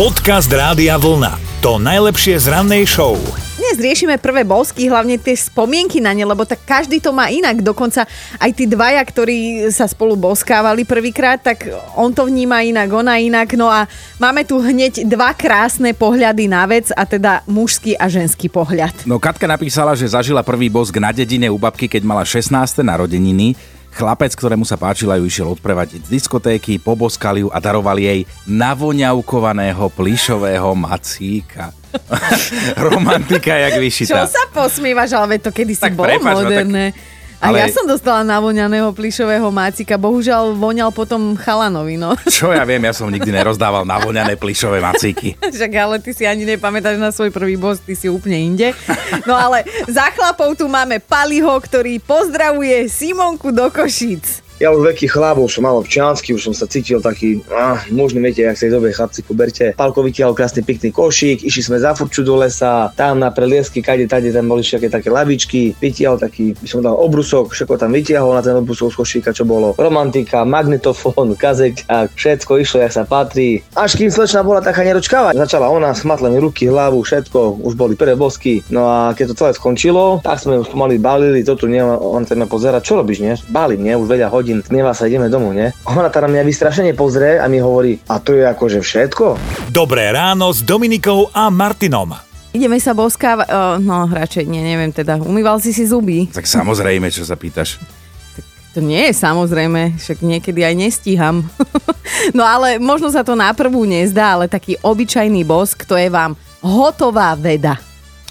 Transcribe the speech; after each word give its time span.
Podcast 0.00 0.48
Rádia 0.48 0.96
Vlna. 0.96 1.60
To 1.60 1.76
najlepšie 1.76 2.40
z 2.40 2.48
rannej 2.48 2.88
show. 2.88 3.20
Dnes 3.60 3.76
riešime 3.76 4.16
prvé 4.16 4.48
bosky, 4.48 4.88
hlavne 4.88 5.20
tie 5.20 5.36
spomienky 5.36 6.00
na 6.00 6.16
ne, 6.16 6.24
lebo 6.24 6.48
tak 6.48 6.64
každý 6.64 7.04
to 7.04 7.12
má 7.12 7.28
inak. 7.28 7.60
Dokonca 7.60 8.08
aj 8.40 8.50
tí 8.56 8.64
dvaja, 8.64 9.04
ktorí 9.04 9.68
sa 9.68 9.84
spolu 9.84 10.16
boskávali 10.16 10.88
prvýkrát, 10.88 11.44
tak 11.44 11.68
on 12.00 12.16
to 12.16 12.24
vníma 12.24 12.64
inak, 12.64 12.88
ona 12.88 13.20
inak. 13.20 13.52
No 13.60 13.68
a 13.68 13.84
máme 14.16 14.48
tu 14.48 14.56
hneď 14.56 15.04
dva 15.04 15.36
krásne 15.36 15.92
pohľady 15.92 16.48
na 16.48 16.64
vec, 16.64 16.88
a 16.96 17.04
teda 17.04 17.44
mužský 17.44 17.92
a 18.00 18.08
ženský 18.08 18.48
pohľad. 18.48 19.04
No 19.04 19.20
Katka 19.20 19.44
napísala, 19.44 19.92
že 19.92 20.08
zažila 20.08 20.40
prvý 20.40 20.72
bosk 20.72 20.96
na 20.96 21.12
dedine 21.12 21.52
u 21.52 21.60
babky, 21.60 21.92
keď 21.92 22.08
mala 22.08 22.24
16. 22.24 22.56
narodeniny. 22.80 23.52
Chlapec, 23.90 24.32
ktorému 24.38 24.62
sa 24.62 24.78
páčila, 24.78 25.18
ju 25.18 25.26
išiel 25.26 25.50
odprevať 25.50 25.98
z 26.02 26.08
diskotéky, 26.08 26.78
poboskali 26.78 27.42
ju 27.42 27.48
a 27.50 27.58
darovali 27.58 28.02
jej 28.06 28.20
navoňavkovaného 28.46 29.90
plišového 29.90 30.70
macíka. 30.78 31.74
Romantika 32.90 33.58
jak 33.58 33.82
vyšitá. 33.82 34.26
Čo 34.26 34.30
sa 34.30 34.44
posmívaš, 34.54 35.10
ale 35.18 35.42
to 35.42 35.50
kedy 35.50 35.74
si 35.74 35.82
Tak 35.82 35.98
bolo 35.98 36.06
prepáč, 36.06 36.22
no 36.22 36.38
tak- 36.38 36.46
moderné. 36.46 36.84
A 37.40 37.48
ale- 37.48 37.64
ja 37.64 37.72
som 37.72 37.88
dostala 37.88 38.20
navoňaného 38.20 38.92
plišového 38.92 39.48
mácika, 39.48 39.96
bohužiaľ 39.96 40.52
voňal 40.52 40.92
potom 40.92 41.32
chalanovi, 41.40 41.96
no. 41.96 42.12
Čo 42.28 42.52
ja 42.52 42.68
viem, 42.68 42.84
ja 42.84 42.92
som 42.92 43.08
nikdy 43.08 43.32
nerozdával 43.32 43.88
navoňané 43.88 44.36
plišové 44.36 44.84
macíky. 44.84 45.40
Však 45.56 45.72
ale 45.72 45.96
ty 46.04 46.12
si 46.12 46.28
ani 46.28 46.44
nepamätáš 46.44 47.00
na 47.00 47.08
svoj 47.08 47.32
prvý 47.32 47.56
boss, 47.56 47.80
ty 47.80 47.96
si 47.96 48.12
úplne 48.12 48.36
inde. 48.36 48.76
No 49.24 49.32
ale 49.32 49.64
za 49.88 50.12
chlapov 50.12 50.52
tu 50.60 50.68
máme 50.68 51.00
Paliho, 51.00 51.56
ktorý 51.56 51.96
pozdravuje 52.04 52.92
Simonku 52.92 53.48
do 53.56 53.72
Košíc. 53.72 54.44
Ja 54.60 54.76
už 54.76 54.92
veľký 54.92 55.08
chlap, 55.08 55.40
už 55.40 55.56
som 55.56 55.64
mal 55.64 55.72
občiansky, 55.80 56.36
už 56.36 56.52
som 56.52 56.54
sa 56.54 56.68
cítil 56.68 57.00
taký, 57.00 57.40
ah, 57.48 57.80
možno 57.88 58.20
viete, 58.20 58.44
jak 58.44 58.60
sa 58.60 58.68
je 58.68 58.76
dobre 58.76 58.92
chlapci, 58.92 59.24
poberte. 59.24 59.72
Palko 59.72 60.04
vytiahol 60.04 60.36
krásny 60.36 60.60
pekný 60.60 60.92
košík, 60.92 61.48
išli 61.48 61.64
sme 61.64 61.80
za 61.80 61.96
furču 61.96 62.20
do 62.20 62.36
lesa, 62.36 62.92
tam 62.92 63.24
na 63.24 63.32
preliesky, 63.32 63.80
kade, 63.80 64.04
tade, 64.04 64.28
tam 64.28 64.52
boli 64.52 64.60
všetky 64.60 64.92
také 64.92 65.08
lavičky, 65.08 65.72
vytiahol 65.80 66.20
taký, 66.20 66.52
by 66.60 66.68
som 66.68 66.84
dal 66.84 66.92
obrusok, 66.92 67.56
všetko 67.56 67.80
tam 67.80 67.96
vytiahol 67.96 68.36
na 68.36 68.44
ten 68.44 68.52
obrusok 68.52 68.92
z 68.92 68.96
košíka, 69.00 69.32
čo 69.32 69.48
bolo. 69.48 69.72
Romantika, 69.80 70.44
magnetofón, 70.44 71.32
kazeťák, 71.40 72.12
všetko 72.12 72.60
išlo, 72.60 72.84
jak 72.84 72.92
sa 72.92 73.08
patrí. 73.08 73.64
Až 73.72 73.96
kým 73.96 74.12
slečna 74.12 74.44
bola 74.44 74.60
taká 74.60 74.84
neročkáva, 74.84 75.32
začala 75.32 75.72
ona, 75.72 75.96
smatla 75.96 76.28
mi 76.28 76.36
ruky, 76.36 76.68
hlavu, 76.68 77.00
všetko, 77.00 77.64
už 77.64 77.80
boli 77.80 77.96
prvé 77.96 78.12
bosky. 78.12 78.60
No 78.68 78.92
a 78.92 79.16
keď 79.16 79.32
to 79.32 79.38
celé 79.40 79.50
skončilo, 79.56 80.20
tak 80.20 80.36
sme 80.36 80.60
už 80.60 80.68
pomaly 80.68 81.00
balili, 81.00 81.40
toto 81.40 81.64
nie, 81.64 81.80
on 81.80 82.28
sa 82.28 82.36
ma 82.36 82.44
pozera, 82.44 82.84
čo 82.84 83.00
robíš, 83.00 83.24
nie? 83.24 83.32
Balím, 83.48 83.88
nie? 83.88 83.96
Už 83.96 84.04
veľa 84.04 84.28
hodín, 84.50 84.66
tmieva 84.66 84.90
sa, 84.90 85.06
ideme 85.06 85.30
domov, 85.30 85.54
nie? 85.54 85.70
Ona 85.86 86.10
tá 86.10 86.18
na 86.26 86.28
mňa 86.28 86.42
vystrašene 86.42 86.92
pozrie 86.98 87.38
a 87.38 87.46
mi 87.46 87.62
hovorí, 87.62 88.02
a 88.10 88.18
to 88.18 88.34
je 88.34 88.42
akože 88.42 88.82
všetko? 88.82 89.38
Dobré 89.70 90.10
ráno 90.10 90.50
s 90.50 90.66
Dominikou 90.66 91.30
a 91.30 91.46
Martinom. 91.54 92.18
Ideme 92.50 92.82
sa 92.82 92.90
boskávať, 92.90 93.46
uh, 93.46 93.78
no 93.78 94.10
radšej 94.10 94.50
nie, 94.50 94.58
neviem 94.66 94.90
teda, 94.90 95.22
umýval 95.22 95.62
si 95.62 95.70
si 95.70 95.86
zuby. 95.86 96.26
Tak 96.34 96.50
samozrejme, 96.50 97.06
čo 97.14 97.22
sa 97.22 97.38
pýtaš. 97.38 97.78
To 98.74 98.82
nie 98.82 99.10
je 99.10 99.14
samozrejme, 99.14 99.98
však 99.98 100.18
niekedy 100.22 100.66
aj 100.66 100.74
nestíham. 100.74 101.46
no 102.38 102.42
ale 102.42 102.82
možno 102.82 103.06
sa 103.10 103.22
to 103.22 103.38
na 103.38 103.54
prvú 103.54 103.86
nezdá, 103.86 104.34
ale 104.34 104.50
taký 104.50 104.74
obyčajný 104.82 105.46
bosk, 105.46 105.86
to 105.86 105.94
je 105.94 106.10
vám 106.10 106.34
hotová 106.58 107.38
veda. 107.38 107.78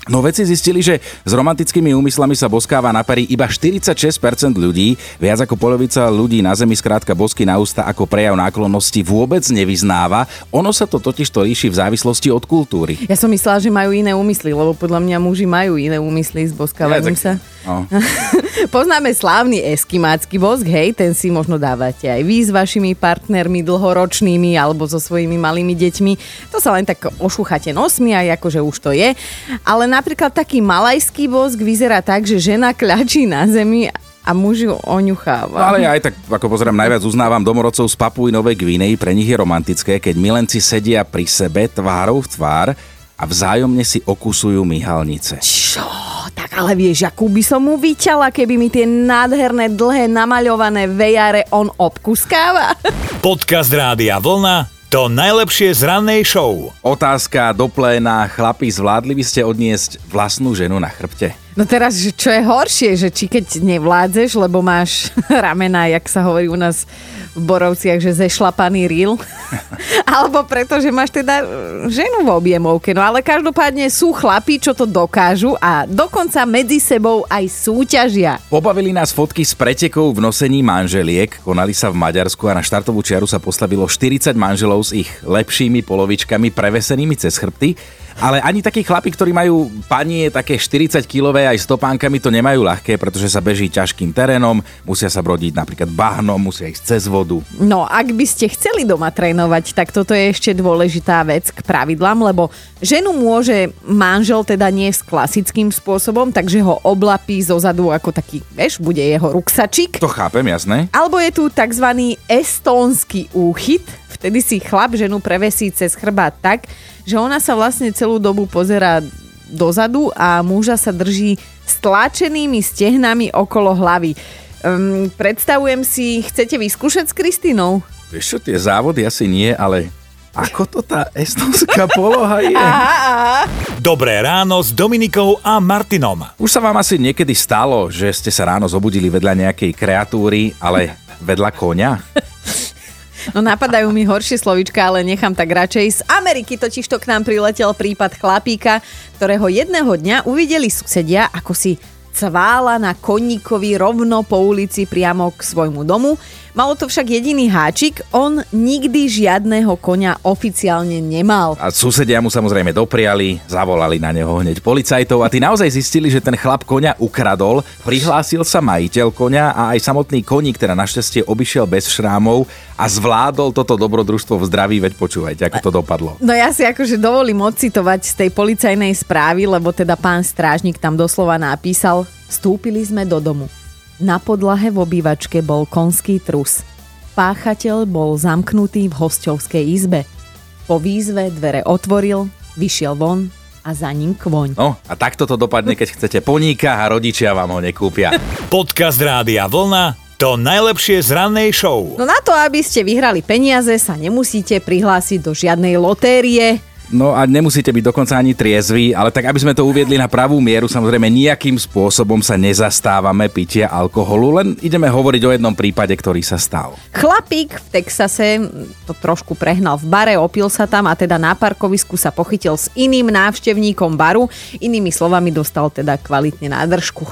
No 0.10 0.26
vedci 0.26 0.42
zistili, 0.42 0.82
že 0.82 0.98
s 1.22 1.32
romantickými 1.38 1.94
úmyslami 1.94 2.34
sa 2.34 2.50
boskáva 2.50 2.90
na 2.90 3.06
pery 3.06 3.30
iba 3.30 3.46
46% 3.46 4.58
ľudí. 4.58 4.98
Viac 5.22 5.46
ako 5.46 5.54
polovica 5.54 6.10
ľudí 6.10 6.42
na 6.42 6.58
Zemi 6.58 6.74
skrátka 6.74 7.14
bosky 7.14 7.46
na 7.46 7.62
ústa 7.62 7.86
ako 7.86 8.10
prejav 8.10 8.34
náklonnosti 8.34 9.06
vôbec 9.06 9.46
nevyznáva. 9.54 10.26
Ono 10.50 10.74
sa 10.74 10.90
to 10.90 10.98
totiž 10.98 11.30
to 11.30 11.46
líši 11.46 11.70
v 11.70 11.78
závislosti 11.78 12.34
od 12.34 12.42
kultúry. 12.50 12.98
Ja 13.06 13.14
som 13.14 13.30
myslela, 13.30 13.62
že 13.62 13.70
majú 13.70 13.94
iné 13.94 14.18
úmysly, 14.18 14.50
lebo 14.50 14.74
podľa 14.74 14.98
mňa 14.98 15.18
muži 15.22 15.46
majú 15.46 15.78
iné 15.78 16.02
úmysly 16.02 16.50
s 16.50 16.58
boskávaním 16.58 17.14
Ja, 17.14 17.22
sa. 17.22 17.32
No. 17.70 17.86
Poznáme 18.76 19.14
slávny 19.14 19.62
eskimácky 19.62 20.42
bosk, 20.42 20.66
hej, 20.66 20.98
ten 20.98 21.14
si 21.14 21.30
možno 21.30 21.62
dávate 21.62 22.10
aj 22.10 22.26
vy 22.26 22.38
s 22.42 22.50
vašimi 22.50 22.98
partnermi 22.98 23.62
dlhoročnými 23.62 24.58
alebo 24.58 24.90
so 24.90 24.98
svojimi 24.98 25.38
malými 25.38 25.78
deťmi. 25.78 26.14
To 26.50 26.58
sa 26.58 26.74
len 26.74 26.84
tak 26.84 27.14
ošúchate 27.22 27.70
nosmi 27.70 28.18
aj 28.18 28.42
akože 28.42 28.60
už 28.60 28.76
to 28.82 28.92
je. 28.92 29.14
Ale 29.62 29.86
napríklad 29.86 30.34
taký 30.34 30.66
malajský 30.66 31.30
bosk 31.30 31.62
vyzerá 31.62 32.02
tak, 32.02 32.26
že 32.26 32.42
žena 32.42 32.74
kľačí 32.74 33.30
na 33.30 33.46
zemi 33.46 33.86
a 34.20 34.32
muž 34.34 34.66
ju 34.66 34.74
No 34.74 34.82
oňucháva. 34.98 35.58
ale 35.58 35.86
ja 35.86 35.94
aj 35.94 36.10
tak, 36.10 36.14
ako 36.26 36.50
pozerám, 36.50 36.76
najviac 36.76 37.06
uznávam 37.06 37.42
domorodcov 37.42 37.86
z 37.86 37.96
Papuj 37.96 38.34
Novej 38.34 38.58
Gvinej. 38.58 38.98
Pre 38.98 39.14
nich 39.14 39.26
je 39.26 39.38
romantické, 39.38 40.02
keď 40.02 40.18
milenci 40.18 40.58
sedia 40.58 41.06
pri 41.06 41.30
sebe 41.30 41.70
tvárou 41.70 42.22
v 42.22 42.30
tvár 42.30 42.68
a 43.14 43.24
vzájomne 43.26 43.82
si 43.82 44.00
okusujú 44.02 44.62
myhalnice. 44.64 45.38
Čo? 45.42 45.84
Ale 46.60 46.76
vieš, 46.76 47.08
akú 47.08 47.32
by 47.32 47.40
som 47.40 47.64
mu 47.64 47.80
vyťala, 47.80 48.36
keby 48.36 48.60
mi 48.60 48.68
tie 48.68 48.84
nádherné, 48.84 49.72
dlhé, 49.80 50.12
namaľované 50.12 50.92
vejare 50.92 51.48
on 51.56 51.72
obkuskáva? 51.72 52.76
Podcast 53.24 53.72
Rádia 53.72 54.20
Vlna. 54.20 54.68
To 54.92 55.08
najlepšie 55.08 55.72
z 55.72 55.88
rannej 55.88 56.28
show. 56.28 56.76
Otázka 56.84 57.56
do 57.56 57.72
pléna. 57.72 58.28
Chlapi, 58.28 58.68
zvládli 58.68 59.16
by 59.16 59.24
ste 59.24 59.48
odniesť 59.48 60.04
vlastnú 60.12 60.52
ženu 60.52 60.76
na 60.84 60.92
chrbte? 60.92 61.32
No 61.60 61.68
teraz, 61.68 62.00
že 62.00 62.16
čo 62.16 62.32
je 62.32 62.40
horšie, 62.40 62.96
že 62.96 63.12
či 63.12 63.28
keď 63.28 63.60
nevládzeš, 63.60 64.40
lebo 64.40 64.64
máš 64.64 65.12
ramena, 65.44 65.92
jak 65.92 66.08
sa 66.08 66.24
hovorí 66.24 66.48
u 66.48 66.56
nás 66.56 66.88
v 67.36 67.44
Borovciach, 67.44 68.00
že 68.00 68.16
zešlapaný 68.16 68.88
ril, 68.88 69.20
alebo 70.08 70.40
preto, 70.48 70.80
že 70.80 70.88
máš 70.88 71.12
teda 71.12 71.44
ženu 71.92 72.24
v 72.24 72.32
objemovke. 72.32 72.96
No 72.96 73.04
ale 73.04 73.20
každopádne 73.20 73.92
sú 73.92 74.16
chlapí, 74.16 74.56
čo 74.56 74.72
to 74.72 74.88
dokážu 74.88 75.60
a 75.60 75.84
dokonca 75.84 76.48
medzi 76.48 76.80
sebou 76.80 77.28
aj 77.28 77.52
súťažia. 77.52 78.40
Pobavili 78.48 78.96
nás 78.96 79.12
fotky 79.12 79.44
s 79.44 79.52
pretekov 79.52 80.16
v 80.16 80.24
nosení 80.24 80.64
manželiek. 80.64 81.44
Konali 81.44 81.76
sa 81.76 81.92
v 81.92 82.00
Maďarsku 82.00 82.48
a 82.48 82.56
na 82.56 82.64
štartovú 82.64 83.04
čiaru 83.04 83.28
sa 83.28 83.36
postavilo 83.36 83.84
40 83.84 84.32
manželov 84.32 84.80
s 84.88 84.96
ich 84.96 85.12
lepšími 85.28 85.84
polovičkami 85.84 86.56
prevesenými 86.56 87.20
cez 87.20 87.36
chrbty. 87.36 88.00
Ale 88.18 88.42
ani 88.42 88.66
takí 88.66 88.82
chlapi, 88.82 89.14
ktorí 89.14 89.30
majú 89.30 89.70
panie 89.86 90.34
také 90.34 90.58
40-kilové 90.58 91.46
aj 91.46 91.58
s 91.62 91.70
topánkami, 91.70 92.18
to 92.18 92.34
nemajú 92.34 92.66
ľahké, 92.66 92.98
pretože 92.98 93.30
sa 93.30 93.44
beží 93.44 93.70
ťažkým 93.70 94.10
terénom, 94.10 94.66
musia 94.84 95.08
sa 95.08 95.22
brodiť 95.22 95.54
napríklad 95.54 95.90
bahnom, 95.94 96.42
musia 96.42 96.66
ísť 96.66 96.84
cez 96.98 97.04
vodu. 97.06 97.40
No, 97.62 97.86
ak 97.86 98.12
by 98.16 98.26
ste 98.26 98.50
chceli 98.50 98.84
doma 98.84 99.14
trénovať, 99.14 99.78
tak 99.78 99.94
toto 99.94 100.18
je 100.18 100.34
ešte 100.34 100.58
dôležitá 100.58 101.22
vec 101.28 101.54
k 101.54 101.60
pravidlám, 101.62 102.26
lebo 102.34 102.50
ženu 102.82 103.14
môže 103.14 103.70
manžel 103.86 104.42
teda 104.44 104.68
niesť 104.74 105.06
klasickým 105.06 105.70
spôsobom, 105.70 106.34
takže 106.34 106.64
ho 106.66 106.82
oblapí 106.84 107.40
zozadu 107.44 107.92
ako 107.92 108.16
taký, 108.16 108.42
vieš, 108.56 108.82
bude 108.82 109.04
jeho 109.04 109.32
ruksačik. 109.36 110.00
To 110.00 110.10
chápem, 110.10 110.48
jasné. 110.48 110.88
Alebo 110.96 111.20
je 111.20 111.32
tu 111.32 111.44
tzv. 111.52 112.16
estónsky 112.28 113.28
úchyt. 113.36 113.84
Vtedy 114.20 114.44
si 114.44 114.60
chlap 114.60 115.00
ženu 115.00 115.24
prevesí 115.24 115.72
cez 115.72 115.96
chrbát 115.96 116.36
tak, 116.44 116.68
že 117.08 117.16
ona 117.16 117.40
sa 117.40 117.56
vlastne 117.56 117.88
celú 117.96 118.20
dobu 118.20 118.44
pozerá 118.52 119.00
dozadu 119.48 120.12
a 120.12 120.44
muža 120.44 120.76
sa 120.76 120.92
drží 120.92 121.40
stlačenými 121.64 122.60
stehnami 122.60 123.32
okolo 123.32 123.72
hlavy. 123.72 124.20
Um, 124.60 125.08
predstavujem 125.16 125.88
si, 125.88 126.20
chcete 126.20 126.60
vyskúšať 126.60 127.08
s 127.08 127.16
Kristínou? 127.16 127.80
Vieš 128.12 128.36
čo, 128.36 128.38
tie 128.44 128.60
závody 128.60 129.08
asi 129.08 129.24
nie, 129.24 129.56
ale 129.56 129.88
ako 130.36 130.68
to 130.68 130.80
tá 130.84 131.08
estonská 131.16 131.88
poloha 131.88 132.44
je? 132.44 132.60
Dobré 133.80 134.20
ráno 134.20 134.60
s 134.60 134.76
Dominikou 134.76 135.40
a 135.40 135.64
Martinom. 135.64 136.28
Už 136.36 136.52
sa 136.52 136.60
vám 136.60 136.76
asi 136.76 137.00
niekedy 137.00 137.32
stalo, 137.32 137.88
že 137.88 138.12
ste 138.12 138.36
sa 138.36 138.52
ráno 138.52 138.68
zobudili 138.68 139.08
vedľa 139.08 139.48
nejakej 139.48 139.72
kreatúry, 139.72 140.52
ale 140.60 141.00
vedľa 141.24 141.50
konia? 141.56 142.04
No 143.34 143.46
napadajú 143.46 143.94
mi 143.94 144.08
horšie 144.08 144.42
slovička, 144.42 144.82
ale 144.82 145.06
nechám 145.06 145.38
tak 145.38 145.54
radšej. 145.54 146.02
Z 146.02 146.02
Ameriky 146.10 146.58
totiž 146.58 146.86
to 146.90 146.98
k 146.98 147.10
nám 147.10 147.22
priletel 147.28 147.70
prípad 147.78 148.18
chlapíka, 148.18 148.82
ktorého 149.22 149.46
jedného 149.52 149.92
dňa 149.94 150.26
uvideli 150.26 150.72
susedia, 150.72 151.30
ako 151.30 151.54
si 151.54 151.78
cvála 152.12 152.82
na 152.82 152.98
koníkovi 152.98 153.78
rovno 153.78 154.26
po 154.26 154.42
ulici 154.42 154.84
priamo 154.90 155.32
k 155.32 155.40
svojmu 155.40 155.82
domu. 155.88 156.18
Malo 156.58 156.74
to 156.74 156.90
však 156.90 157.08
jediný 157.08 157.46
háčik, 157.46 158.02
on 158.10 158.42
nikdy 158.50 159.06
žiadného 159.06 159.70
konia 159.78 160.18
oficiálne 160.26 160.98
nemal. 160.98 161.54
A 161.62 161.70
susedia 161.70 162.18
mu 162.20 162.34
samozrejme 162.34 162.74
dopriali, 162.74 163.38
zavolali 163.46 164.02
na 164.02 164.10
neho 164.10 164.42
hneď 164.42 164.58
policajtov 164.60 165.22
a 165.22 165.30
tí 165.30 165.38
naozaj 165.38 165.70
zistili, 165.70 166.10
že 166.10 166.18
ten 166.18 166.34
chlap 166.34 166.66
konia 166.66 166.98
ukradol, 166.98 167.62
prihlásil 167.86 168.42
sa 168.42 168.66
majiteľ 168.66 169.14
konia 169.14 169.54
a 169.54 169.78
aj 169.78 169.94
samotný 169.94 170.26
koník, 170.26 170.58
teda 170.58 170.74
našťastie 170.74 171.30
obišiel 171.30 171.70
bez 171.70 171.86
šrámov 171.86 172.50
a 172.74 172.90
zvládol 172.90 173.54
toto 173.54 173.78
dobrodružstvo 173.78 174.42
v 174.42 174.48
zdraví, 174.50 174.78
veď 174.82 174.98
počúvajte, 174.98 175.54
ako 175.54 175.58
to 175.62 175.72
dopadlo. 175.86 176.18
No 176.18 176.34
ja 176.34 176.50
si 176.50 176.66
akože 176.66 176.98
dovolím 176.98 177.46
odcitovať 177.46 178.10
z 178.10 178.14
tej 178.26 178.30
policajnej 178.34 178.98
správy, 178.98 179.46
lebo 179.46 179.70
teda 179.70 179.94
pán 179.94 180.26
strážnik 180.26 180.82
tam 180.82 180.98
doslova 180.98 181.38
napísal, 181.38 182.09
vstúpili 182.30 182.82
sme 182.84 183.06
do 183.06 183.22
domu. 183.24 183.48
Na 184.00 184.16
podlahe 184.22 184.72
v 184.72 184.80
obývačke 184.80 185.44
bol 185.44 185.68
konský 185.68 186.24
trus. 186.24 186.64
Páchateľ 187.18 187.84
bol 187.84 188.16
zamknutý 188.16 188.88
v 188.88 188.96
hostovskej 188.96 189.66
izbe. 189.66 190.08
Po 190.70 190.80
výzve 190.80 191.34
dvere 191.34 191.66
otvoril, 191.68 192.32
vyšiel 192.56 192.96
von 192.96 193.28
a 193.66 193.76
za 193.76 193.92
ním 193.92 194.16
kvoň. 194.16 194.56
No 194.56 194.80
a 194.88 194.94
takto 194.96 195.28
to 195.28 195.36
dopadne, 195.36 195.76
keď 195.76 196.00
chcete 196.00 196.20
poníka 196.24 196.80
a 196.80 196.88
rodičia 196.88 197.36
vám 197.36 197.56
ho 197.56 197.60
nekúpia. 197.60 198.16
Podcast 198.48 199.02
Rádia 199.04 199.52
Vlna 199.52 200.10
to 200.20 200.36
najlepšie 200.36 201.00
z 201.00 201.16
rannej 201.16 201.56
show. 201.56 201.96
No 201.96 202.04
na 202.04 202.20
to, 202.20 202.36
aby 202.36 202.60
ste 202.60 202.84
vyhrali 202.84 203.24
peniaze, 203.24 203.72
sa 203.80 203.96
nemusíte 203.96 204.60
prihlásiť 204.60 205.24
do 205.24 205.32
žiadnej 205.32 205.80
lotérie. 205.80 206.60
No 206.90 207.14
a 207.14 207.30
nemusíte 207.30 207.70
byť 207.70 207.86
dokonca 207.86 208.18
ani 208.18 208.34
triezvi, 208.34 208.98
ale 208.98 209.14
tak 209.14 209.30
aby 209.30 209.38
sme 209.38 209.54
to 209.54 209.62
uviedli 209.62 209.94
na 209.94 210.10
pravú 210.10 210.42
mieru, 210.42 210.66
samozrejme 210.66 211.06
nejakým 211.06 211.54
spôsobom 211.54 212.18
sa 212.26 212.34
nezastávame 212.34 213.30
pitia 213.30 213.70
alkoholu, 213.70 214.42
len 214.42 214.48
ideme 214.66 214.90
hovoriť 214.90 215.22
o 215.22 215.34
jednom 215.38 215.54
prípade, 215.54 215.94
ktorý 215.94 216.26
sa 216.26 216.42
stal. 216.42 216.74
Chlapík 216.90 217.62
v 217.62 217.68
Texase 217.70 218.42
to 218.90 218.98
trošku 218.98 219.38
prehnal 219.38 219.78
v 219.78 219.86
bare, 219.86 220.14
opil 220.18 220.50
sa 220.50 220.66
tam 220.66 220.90
a 220.90 220.98
teda 220.98 221.22
na 221.22 221.38
parkovisku 221.38 221.94
sa 221.94 222.10
pochytil 222.10 222.58
s 222.58 222.74
iným 222.74 223.14
návštevníkom 223.14 223.94
baru. 223.94 224.26
Inými 224.58 224.90
slovami 224.90 225.30
dostal 225.30 225.70
teda 225.70 225.94
kvalitne 226.02 226.50
nádržku. 226.50 227.06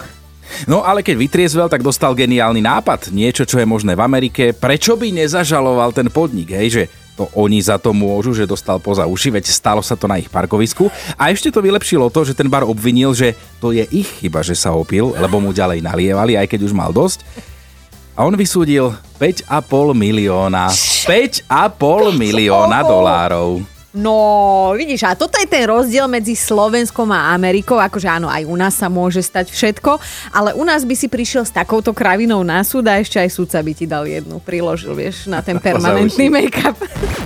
No 0.66 0.82
ale 0.82 1.06
keď 1.06 1.16
vytriezvel, 1.22 1.68
tak 1.70 1.86
dostal 1.86 2.18
geniálny 2.18 2.64
nápad. 2.64 3.12
Niečo, 3.14 3.44
čo 3.44 3.60
je 3.60 3.68
možné 3.68 3.94
v 3.94 4.02
Amerike. 4.02 4.56
Prečo 4.56 4.96
by 4.96 5.12
nezažaloval 5.12 5.92
ten 5.92 6.08
podnik, 6.08 6.56
hej, 6.56 6.68
že 6.72 6.84
to 7.18 7.26
oni 7.34 7.58
za 7.58 7.82
to 7.82 7.98
môžu, 7.98 8.38
že 8.38 8.46
dostal 8.46 8.78
poza 8.78 9.10
uši, 9.10 9.34
veď 9.34 9.50
stalo 9.50 9.82
sa 9.82 9.98
to 9.98 10.06
na 10.06 10.22
ich 10.22 10.30
parkovisku. 10.30 10.94
A 11.18 11.34
ešte 11.34 11.50
to 11.50 11.66
vylepšilo 11.66 12.14
to, 12.14 12.22
že 12.22 12.38
ten 12.38 12.46
bar 12.46 12.62
obvinil, 12.62 13.18
že 13.18 13.34
to 13.58 13.74
je 13.74 13.82
ich 13.90 14.22
chyba, 14.22 14.46
že 14.46 14.54
sa 14.54 14.78
opil, 14.78 15.18
lebo 15.18 15.42
mu 15.42 15.50
ďalej 15.50 15.82
nalievali, 15.82 16.38
aj 16.38 16.46
keď 16.46 16.70
už 16.70 16.78
mal 16.78 16.94
dosť. 16.94 17.26
A 18.14 18.26
on 18.26 18.38
vysúdil 18.38 18.94
5,5 19.18 19.50
milióna. 19.98 20.70
5,5 20.70 22.14
milióna 22.14 22.86
dolárov. 22.86 23.77
No, 23.98 24.78
vidíš, 24.78 25.10
a 25.10 25.18
toto 25.18 25.42
je 25.42 25.50
ten 25.50 25.66
rozdiel 25.66 26.06
medzi 26.06 26.38
Slovenskom 26.38 27.10
a 27.10 27.34
Amerikou, 27.34 27.82
akože 27.82 28.06
áno, 28.06 28.30
aj 28.30 28.46
u 28.46 28.54
nás 28.54 28.78
sa 28.78 28.94
môže 28.94 29.26
stať 29.26 29.50
všetko, 29.50 29.98
ale 30.38 30.54
u 30.54 30.62
nás 30.62 30.86
by 30.86 30.94
si 30.94 31.10
prišiel 31.10 31.50
s 31.50 31.50
takouto 31.50 31.98
kravinou 31.98 32.46
na 32.46 32.62
súd 32.62 32.86
a 32.86 33.02
ešte 33.02 33.18
aj 33.18 33.34
súdca 33.34 33.58
by 33.58 33.74
ti 33.74 33.90
dal 33.90 34.06
jednu, 34.06 34.38
priložil, 34.38 34.94
vieš, 34.94 35.26
na 35.26 35.42
ten 35.42 35.58
permanentný 35.66 36.30
make-up. 36.30 36.78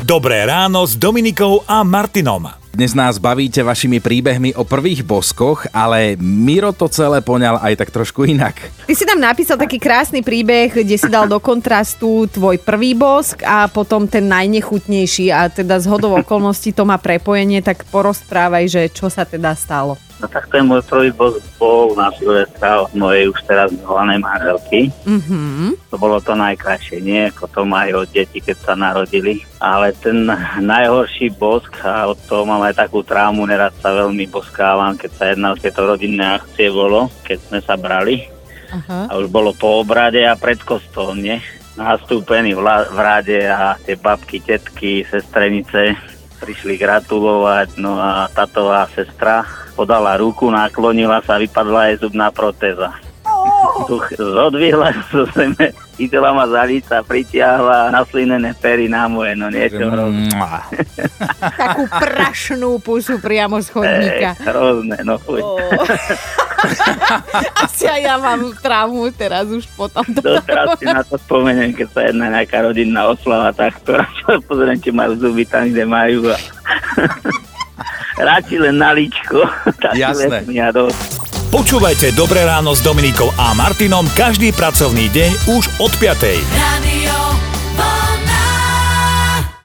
Dobré 0.07 0.47
ráno 0.47 0.87
s 0.87 0.95
Dominikou 0.95 1.67
a 1.67 1.83
Martinom. 1.83 2.60
Dnes 2.71 2.95
nás 2.95 3.19
bavíte 3.19 3.67
vašimi 3.67 3.99
príbehmi 3.99 4.55
o 4.55 4.63
prvých 4.63 5.03
boskoch, 5.03 5.67
ale 5.75 6.15
Miro 6.15 6.71
to 6.71 6.87
celé 6.87 7.19
poňal 7.19 7.59
aj 7.59 7.83
tak 7.83 7.91
trošku 7.91 8.23
inak. 8.23 8.63
Ty 8.87 8.93
si 8.95 9.03
tam 9.03 9.19
napísal 9.19 9.59
taký 9.59 9.75
krásny 9.75 10.23
príbeh, 10.23 10.71
kde 10.71 10.95
si 10.95 11.11
dal 11.11 11.27
do 11.27 11.43
kontrastu 11.43 12.31
tvoj 12.31 12.63
prvý 12.63 12.95
bosk 12.95 13.43
a 13.43 13.67
potom 13.67 14.07
ten 14.07 14.23
najnechutnejší 14.31 15.35
a 15.35 15.51
teda 15.51 15.83
z 15.83 15.91
hodov 15.91 16.23
okolností 16.23 16.71
to 16.71 16.87
má 16.87 16.95
prepojenie, 16.95 17.59
tak 17.59 17.83
porozprávaj, 17.91 18.63
že 18.71 18.81
čo 18.87 19.11
sa 19.11 19.27
teda 19.27 19.51
stalo. 19.51 19.99
No 20.21 20.29
tak 20.29 20.53
ten 20.53 20.69
môj 20.69 20.85
prvý 20.85 21.09
bosk 21.09 21.41
bol 21.57 21.97
na 21.97 22.13
Silvestra 22.13 22.85
od 22.85 22.93
mojej 22.93 23.25
už 23.33 23.41
teraz 23.49 23.73
zvolenej 23.73 24.21
manželky. 24.21 24.93
Mhm. 25.09 25.73
To 25.89 25.97
bolo 25.97 26.21
to 26.21 26.37
najkrajšie, 26.37 27.01
nie 27.01 27.33
ako 27.33 27.49
to 27.49 27.61
majú 27.65 28.05
deti, 28.05 28.37
keď 28.37 28.57
sa 28.61 28.73
narodili. 28.77 29.41
Ale 29.57 29.97
ten 29.97 30.29
najhorší 30.61 31.33
bosk, 31.33 31.73
a 31.81 32.05
od 32.05 32.21
toho 32.29 32.45
mám 32.45 32.61
aj 32.61 32.77
takú 32.85 33.01
trámu, 33.01 33.49
nerad 33.49 33.73
sa 33.81 33.89
veľmi 33.97 34.29
boskávam, 34.29 34.93
keď 34.93 35.11
sa 35.17 35.23
jedná 35.33 35.47
o 35.51 35.59
tieto 35.59 35.81
rodinné 35.89 36.37
akcie 36.37 36.69
bolo, 36.69 37.09
keď 37.25 37.37
sme 37.49 37.59
sa 37.65 37.73
brali. 37.73 38.29
Aha. 38.71 39.09
A 39.09 39.17
už 39.17 39.27
bolo 39.27 39.51
po 39.57 39.81
obrade 39.81 40.21
a 40.21 40.37
pred 40.37 40.61
kostolom, 40.61 41.17
nie? 41.17 41.41
Nastúpení 41.75 42.53
v, 42.53 42.61
la- 42.61 42.87
v 42.87 42.99
rade 43.01 43.39
a 43.41 43.73
tie 43.81 43.97
babky, 43.97 44.37
tetky, 44.39 45.01
sestrenice 45.09 45.97
prišli 46.41 46.77
gratulovať, 46.77 47.77
no 47.77 48.01
a 48.01 48.25
tatová 48.33 48.89
sestra 48.95 49.45
podala 49.71 50.19
ruku, 50.19 50.51
naklonila 50.51 51.23
sa, 51.23 51.39
vypadla 51.39 51.91
jej 51.91 52.03
zubná 52.03 52.29
protéza. 52.29 52.93
Tu 53.87 53.95
zodvihla 54.19 54.93
zo 55.09 55.25
zeme, 55.33 55.73
chytila 55.97 56.33
ma 56.35 56.45
za 56.45 56.63
líca, 56.67 57.01
pritiahla 57.01 57.89
naslinené 57.89 58.53
pery 58.57 58.85
na 58.91 59.07
moje, 59.07 59.33
no 59.33 59.49
niečo 59.49 59.87
hrozné. 59.87 60.29
Takú 61.61 61.83
prašnú 61.89 62.77
pusu 62.83 63.17
priamo 63.17 63.57
z 63.63 63.67
chodníka. 63.73 64.29
Ej, 64.37 64.45
hrozné, 64.45 64.97
no 65.01 65.17
fuj. 65.17 65.41
Ó. 65.41 65.57
Asi 67.65 67.89
aj 67.89 68.01
ja 68.01 68.15
mám 68.21 68.53
traumu 68.61 69.09
teraz 69.13 69.49
už 69.49 69.65
po 69.73 69.89
tomto. 69.89 70.21
Doteraz 70.21 70.77
si 70.77 70.85
na 70.85 71.01
to 71.01 71.17
spomeniem, 71.17 71.73
keď 71.73 71.87
sa 71.89 72.01
jedná 72.05 72.27
nejaká 72.29 72.61
rodinná 72.61 73.09
oslava 73.09 73.49
takto. 73.53 73.97
Pozriem, 74.47 74.77
či 74.77 74.93
majú 74.93 75.17
zuby 75.17 75.45
tam, 75.45 75.69
kde 75.69 75.83
majú. 75.85 76.29
Radši 78.19 78.55
len 78.59 78.75
na 78.79 78.91
líčko. 78.91 79.45
Jasné. 79.95 80.43
Počúvajte 81.51 82.15
Dobré 82.15 82.47
ráno 82.47 82.71
s 82.71 82.79
Dominikou 82.79 83.27
a 83.35 83.51
Martinom 83.51 84.07
každý 84.15 84.55
pracovný 84.55 85.11
deň 85.11 85.31
už 85.51 85.63
od 85.83 85.91
5. 85.99 86.23
Radio 86.39 86.90